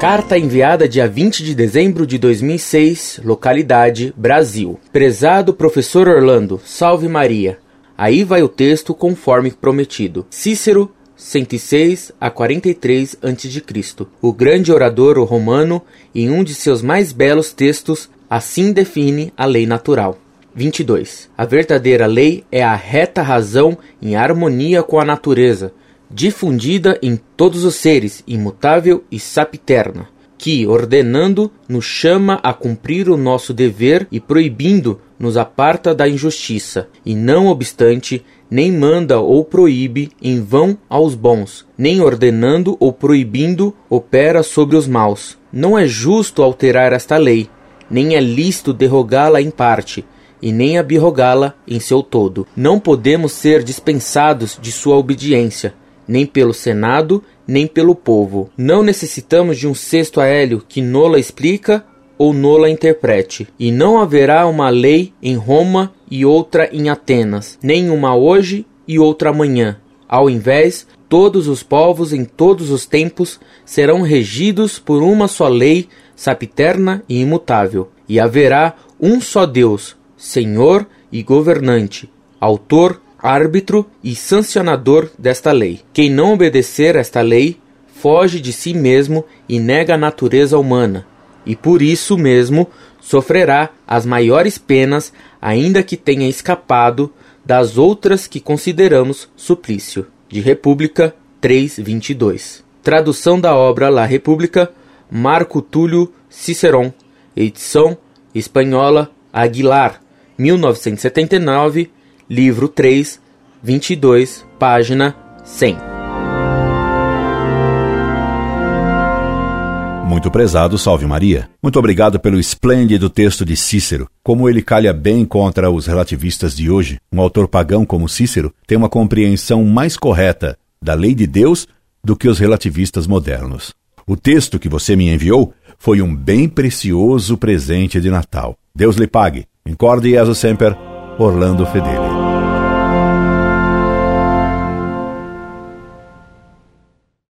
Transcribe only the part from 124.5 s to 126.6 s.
calha bem contra os relativistas